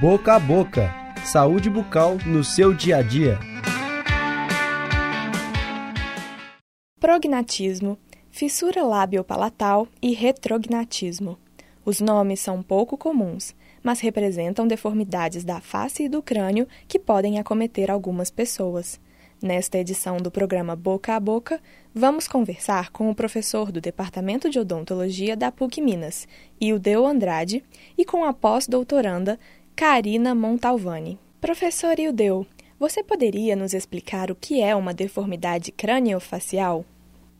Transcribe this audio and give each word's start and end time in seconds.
Boca 0.00 0.36
a 0.36 0.38
Boca 0.38 0.94
Saúde 1.24 1.68
bucal 1.68 2.18
no 2.24 2.44
seu 2.44 2.72
dia 2.72 2.98
a 2.98 3.02
dia. 3.02 3.36
Prognatismo, 7.00 7.98
fissura 8.30 8.84
lábio-palatal 8.84 9.88
e 10.00 10.14
retrognatismo. 10.14 11.36
Os 11.84 12.00
nomes 12.00 12.38
são 12.38 12.62
pouco 12.62 12.96
comuns, 12.96 13.56
mas 13.82 13.98
representam 13.98 14.68
deformidades 14.68 15.42
da 15.42 15.60
face 15.60 16.04
e 16.04 16.08
do 16.08 16.22
crânio 16.22 16.68
que 16.86 17.00
podem 17.00 17.40
acometer 17.40 17.90
algumas 17.90 18.30
pessoas. 18.30 19.00
Nesta 19.40 19.78
edição 19.78 20.16
do 20.16 20.32
programa 20.32 20.74
Boca 20.74 21.14
a 21.14 21.20
Boca, 21.20 21.60
vamos 21.94 22.26
conversar 22.26 22.90
com 22.90 23.08
o 23.08 23.14
professor 23.14 23.70
do 23.70 23.80
Departamento 23.80 24.50
de 24.50 24.58
Odontologia 24.58 25.36
da 25.36 25.52
PUC 25.52 25.80
Minas, 25.80 26.26
Ildeu 26.60 27.06
Andrade, 27.06 27.62
e 27.96 28.04
com 28.04 28.24
a 28.24 28.32
pós-doutoranda 28.32 29.38
Karina 29.78 30.34
Montalvani. 30.34 31.20
Professor 31.40 32.00
Ildeu, 32.00 32.44
você 32.80 33.00
poderia 33.00 33.54
nos 33.54 33.72
explicar 33.72 34.28
o 34.28 34.34
que 34.34 34.60
é 34.60 34.74
uma 34.74 34.92
deformidade 34.92 35.70
craniofacial? 35.70 36.84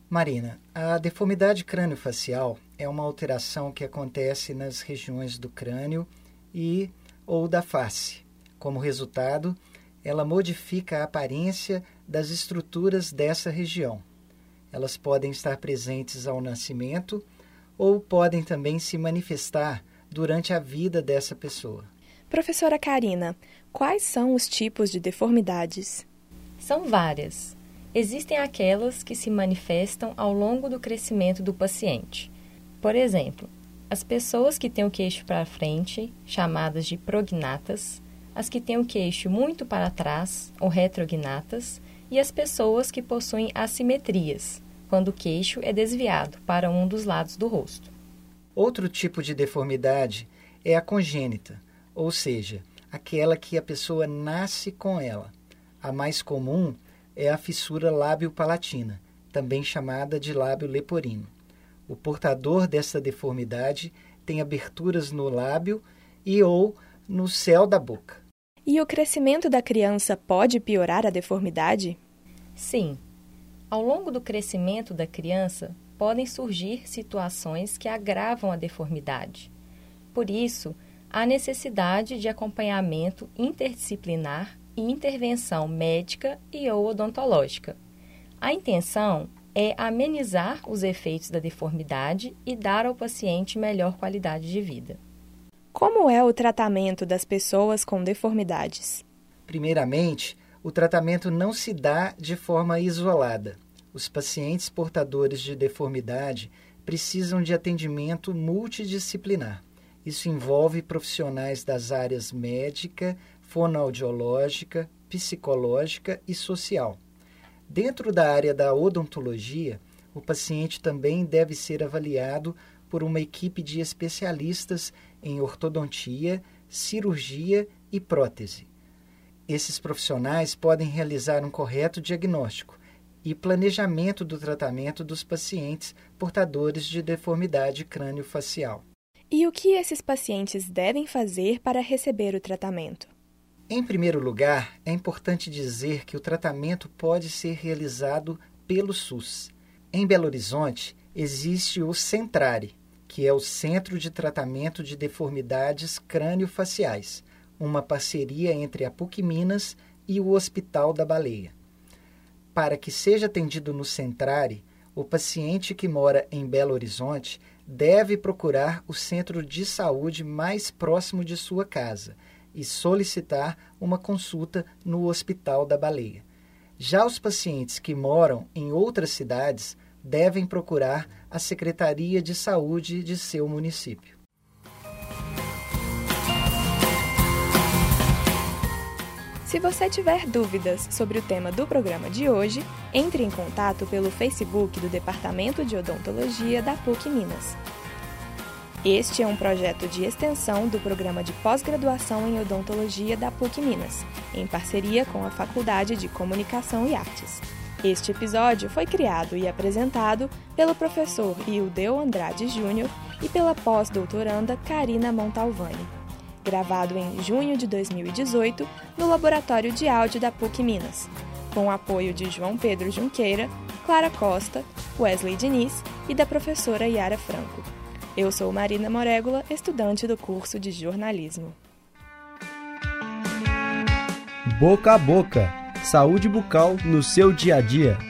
Marina, 0.08 0.56
a 0.72 0.98
deformidade 0.98 1.64
craniofacial 1.64 2.56
é 2.78 2.88
uma 2.88 3.02
alteração 3.02 3.72
que 3.72 3.82
acontece 3.82 4.54
nas 4.54 4.82
regiões 4.82 5.36
do 5.36 5.48
crânio 5.48 6.06
e 6.54 6.88
ou 7.26 7.48
da 7.48 7.60
face. 7.60 8.24
Como 8.56 8.78
resultado, 8.78 9.52
ela 10.04 10.24
modifica 10.24 10.98
a 10.98 11.02
aparência 11.02 11.82
das 12.06 12.30
estruturas 12.30 13.10
dessa 13.10 13.50
região. 13.50 14.00
Elas 14.70 14.96
podem 14.96 15.32
estar 15.32 15.56
presentes 15.56 16.24
ao 16.24 16.40
nascimento 16.40 17.20
ou 17.76 17.98
podem 17.98 18.44
também 18.44 18.78
se 18.78 18.96
manifestar 18.96 19.82
durante 20.08 20.52
a 20.52 20.60
vida 20.60 21.02
dessa 21.02 21.34
pessoa. 21.34 21.97
Professora 22.28 22.78
Karina, 22.78 23.34
quais 23.72 24.02
são 24.02 24.34
os 24.34 24.46
tipos 24.46 24.90
de 24.90 25.00
deformidades? 25.00 26.06
São 26.58 26.84
várias. 26.86 27.56
Existem 27.94 28.36
aquelas 28.36 29.02
que 29.02 29.14
se 29.14 29.30
manifestam 29.30 30.12
ao 30.14 30.34
longo 30.34 30.68
do 30.68 30.78
crescimento 30.78 31.42
do 31.42 31.54
paciente. 31.54 32.30
Por 32.82 32.94
exemplo, 32.94 33.48
as 33.88 34.04
pessoas 34.04 34.58
que 34.58 34.68
têm 34.68 34.84
o 34.84 34.90
queixo 34.90 35.24
para 35.24 35.46
frente, 35.46 36.12
chamadas 36.26 36.84
de 36.84 36.98
prognatas, 36.98 38.02
as 38.34 38.50
que 38.50 38.60
têm 38.60 38.76
o 38.76 38.84
queixo 38.84 39.30
muito 39.30 39.64
para 39.64 39.88
trás, 39.88 40.52
ou 40.60 40.68
retrognatas, 40.68 41.80
e 42.10 42.20
as 42.20 42.30
pessoas 42.30 42.90
que 42.90 43.00
possuem 43.00 43.50
assimetrias, 43.54 44.62
quando 44.90 45.08
o 45.08 45.14
queixo 45.14 45.60
é 45.62 45.72
desviado 45.72 46.36
para 46.42 46.70
um 46.70 46.86
dos 46.86 47.06
lados 47.06 47.38
do 47.38 47.48
rosto. 47.48 47.90
Outro 48.54 48.86
tipo 48.86 49.22
de 49.22 49.34
deformidade 49.34 50.28
é 50.62 50.76
a 50.76 50.82
congênita, 50.82 51.66
ou 51.98 52.12
seja, 52.12 52.62
aquela 52.92 53.36
que 53.36 53.58
a 53.58 53.62
pessoa 53.62 54.06
nasce 54.06 54.70
com 54.70 55.00
ela. 55.00 55.32
A 55.82 55.90
mais 55.90 56.22
comum 56.22 56.72
é 57.16 57.28
a 57.28 57.36
fissura 57.36 57.90
lábio-palatina, 57.90 59.00
também 59.32 59.64
chamada 59.64 60.20
de 60.20 60.32
lábio 60.32 60.68
leporino. 60.68 61.26
O 61.88 61.96
portador 61.96 62.68
dessa 62.68 63.00
deformidade 63.00 63.92
tem 64.24 64.40
aberturas 64.40 65.10
no 65.10 65.28
lábio 65.28 65.82
e 66.24 66.40
ou 66.40 66.76
no 67.08 67.26
céu 67.26 67.66
da 67.66 67.80
boca. 67.80 68.18
E 68.64 68.80
o 68.80 68.86
crescimento 68.86 69.50
da 69.50 69.60
criança 69.60 70.16
pode 70.16 70.60
piorar 70.60 71.04
a 71.04 71.10
deformidade? 71.10 71.98
Sim. 72.54 72.96
Ao 73.68 73.82
longo 73.82 74.12
do 74.12 74.20
crescimento 74.20 74.94
da 74.94 75.06
criança, 75.06 75.74
podem 75.98 76.26
surgir 76.26 76.88
situações 76.88 77.76
que 77.76 77.88
agravam 77.88 78.52
a 78.52 78.56
deformidade. 78.56 79.50
Por 80.14 80.30
isso, 80.30 80.76
há 81.10 81.26
necessidade 81.26 82.18
de 82.18 82.28
acompanhamento 82.28 83.28
interdisciplinar 83.36 84.58
e 84.76 84.82
intervenção 84.82 85.66
médica 85.66 86.38
e 86.52 86.70
ou 86.70 86.86
odontológica. 86.86 87.76
A 88.40 88.52
intenção 88.52 89.28
é 89.54 89.74
amenizar 89.76 90.60
os 90.68 90.82
efeitos 90.82 91.30
da 91.30 91.38
deformidade 91.38 92.36
e 92.46 92.54
dar 92.54 92.86
ao 92.86 92.94
paciente 92.94 93.58
melhor 93.58 93.96
qualidade 93.96 94.50
de 94.50 94.60
vida. 94.60 94.98
Como 95.72 96.08
é 96.08 96.22
o 96.22 96.32
tratamento 96.32 97.04
das 97.04 97.24
pessoas 97.24 97.84
com 97.84 98.04
deformidades? 98.04 99.04
Primeiramente, 99.46 100.36
o 100.62 100.70
tratamento 100.70 101.30
não 101.30 101.52
se 101.52 101.72
dá 101.72 102.14
de 102.18 102.36
forma 102.36 102.78
isolada. 102.78 103.56
Os 103.92 104.08
pacientes 104.08 104.68
portadores 104.68 105.40
de 105.40 105.56
deformidade 105.56 106.50
precisam 106.84 107.42
de 107.42 107.54
atendimento 107.54 108.34
multidisciplinar. 108.34 109.62
Isso 110.08 110.26
envolve 110.26 110.80
profissionais 110.80 111.62
das 111.62 111.92
áreas 111.92 112.32
médica, 112.32 113.14
fonoaudiológica, 113.42 114.88
psicológica 115.06 116.18
e 116.26 116.34
social. 116.34 116.98
Dentro 117.68 118.10
da 118.10 118.32
área 118.32 118.54
da 118.54 118.72
odontologia, 118.72 119.78
o 120.14 120.22
paciente 120.22 120.80
também 120.80 121.26
deve 121.26 121.54
ser 121.54 121.82
avaliado 121.82 122.56
por 122.88 123.02
uma 123.02 123.20
equipe 123.20 123.62
de 123.62 123.80
especialistas 123.80 124.94
em 125.22 125.42
ortodontia, 125.42 126.42
cirurgia 126.70 127.68
e 127.92 128.00
prótese. 128.00 128.66
Esses 129.46 129.78
profissionais 129.78 130.54
podem 130.54 130.88
realizar 130.88 131.44
um 131.44 131.50
correto 131.50 132.00
diagnóstico 132.00 132.78
e 133.22 133.34
planejamento 133.34 134.24
do 134.24 134.38
tratamento 134.38 135.04
dos 135.04 135.22
pacientes 135.22 135.94
portadores 136.18 136.86
de 136.86 137.02
deformidade 137.02 137.84
crânio-facial. 137.84 138.87
E 139.30 139.46
o 139.46 139.52
que 139.52 139.72
esses 139.72 140.00
pacientes 140.00 140.70
devem 140.70 141.06
fazer 141.06 141.60
para 141.60 141.82
receber 141.82 142.34
o 142.34 142.40
tratamento? 142.40 143.06
Em 143.68 143.82
primeiro 143.82 144.18
lugar, 144.18 144.80
é 144.86 144.90
importante 144.90 145.50
dizer 145.50 146.06
que 146.06 146.16
o 146.16 146.20
tratamento 146.20 146.88
pode 146.88 147.28
ser 147.28 147.52
realizado 147.52 148.40
pelo 148.66 148.94
SUS. 148.94 149.50
Em 149.92 150.06
Belo 150.06 150.24
Horizonte, 150.24 150.96
existe 151.14 151.82
o 151.82 151.92
Centrare, 151.92 152.74
que 153.06 153.26
é 153.26 153.32
o 153.32 153.38
Centro 153.38 153.98
de 153.98 154.10
Tratamento 154.10 154.82
de 154.82 154.96
Deformidades 154.96 155.98
Crânio-Faciais, 155.98 157.22
uma 157.60 157.82
parceria 157.82 158.54
entre 158.54 158.86
a 158.86 158.90
PUC 158.90 159.22
Minas 159.22 159.76
e 160.06 160.18
o 160.20 160.30
Hospital 160.30 160.94
da 160.94 161.04
Baleia. 161.04 161.52
Para 162.54 162.78
que 162.78 162.90
seja 162.90 163.26
atendido 163.26 163.74
no 163.74 163.84
Centrare, 163.84 164.64
o 164.98 165.04
paciente 165.04 165.76
que 165.76 165.86
mora 165.86 166.26
em 166.28 166.44
Belo 166.44 166.74
Horizonte 166.74 167.40
deve 167.64 168.16
procurar 168.16 168.82
o 168.88 168.92
centro 168.92 169.44
de 169.44 169.64
saúde 169.64 170.24
mais 170.24 170.72
próximo 170.72 171.24
de 171.24 171.36
sua 171.36 171.64
casa 171.64 172.16
e 172.52 172.64
solicitar 172.64 173.56
uma 173.80 173.96
consulta 173.96 174.66
no 174.84 175.04
Hospital 175.06 175.64
da 175.64 175.78
Baleia. 175.78 176.24
Já 176.76 177.06
os 177.06 177.16
pacientes 177.16 177.78
que 177.78 177.94
moram 177.94 178.48
em 178.52 178.72
outras 178.72 179.10
cidades 179.10 179.76
devem 180.02 180.44
procurar 180.44 181.08
a 181.30 181.38
Secretaria 181.38 182.20
de 182.20 182.34
Saúde 182.34 183.04
de 183.04 183.16
seu 183.16 183.46
município. 183.46 184.17
Se 189.48 189.58
você 189.58 189.88
tiver 189.88 190.26
dúvidas 190.26 190.88
sobre 190.90 191.20
o 191.20 191.22
tema 191.22 191.50
do 191.50 191.66
programa 191.66 192.10
de 192.10 192.28
hoje, 192.28 192.62
entre 192.92 193.24
em 193.24 193.30
contato 193.30 193.86
pelo 193.86 194.10
Facebook 194.10 194.78
do 194.78 194.90
Departamento 194.90 195.64
de 195.64 195.74
Odontologia 195.74 196.60
da 196.60 196.74
PUC 196.74 197.08
Minas. 197.08 197.56
Este 198.84 199.22
é 199.22 199.26
um 199.26 199.36
projeto 199.36 199.88
de 199.88 200.04
extensão 200.04 200.68
do 200.68 200.78
programa 200.78 201.24
de 201.24 201.32
pós-graduação 201.32 202.28
em 202.28 202.38
odontologia 202.38 203.16
da 203.16 203.30
PUC 203.30 203.62
Minas, 203.62 204.04
em 204.34 204.46
parceria 204.46 205.06
com 205.06 205.24
a 205.24 205.30
Faculdade 205.30 205.96
de 205.96 206.08
Comunicação 206.08 206.86
e 206.86 206.94
Artes. 206.94 207.40
Este 207.82 208.10
episódio 208.10 208.68
foi 208.68 208.84
criado 208.84 209.34
e 209.34 209.48
apresentado 209.48 210.28
pelo 210.54 210.74
professor 210.74 211.34
Ildeu 211.46 211.98
Andrade 211.98 212.48
Júnior 212.48 212.90
e 213.22 213.30
pela 213.30 213.54
pós-doutoranda 213.54 214.58
Karina 214.66 215.10
Montalvani 215.10 215.97
gravado 216.48 216.96
em 216.96 217.22
junho 217.22 217.58
de 217.58 217.66
2018 217.66 218.66
no 218.96 219.06
Laboratório 219.06 219.70
de 219.70 219.86
Áudio 219.86 220.18
da 220.18 220.32
PUC 220.32 220.62
Minas, 220.62 221.06
com 221.52 221.66
o 221.66 221.70
apoio 221.70 222.14
de 222.14 222.30
João 222.30 222.56
Pedro 222.56 222.90
Junqueira, 222.90 223.50
Clara 223.84 224.08
Costa, 224.08 224.64
Wesley 224.98 225.36
Diniz 225.36 225.84
e 226.08 226.14
da 226.14 226.24
professora 226.24 226.86
Yara 226.86 227.18
Franco. 227.18 227.62
Eu 228.16 228.32
sou 228.32 228.50
Marina 228.50 228.88
Morégula, 228.88 229.44
estudante 229.50 230.06
do 230.06 230.16
curso 230.16 230.58
de 230.58 230.70
jornalismo. 230.70 231.54
Boca 234.58 234.94
a 234.94 234.98
boca. 234.98 235.52
Saúde 235.84 236.28
bucal 236.28 236.76
no 236.82 237.02
seu 237.02 237.30
dia 237.30 237.56
a 237.56 237.60
dia. 237.60 238.07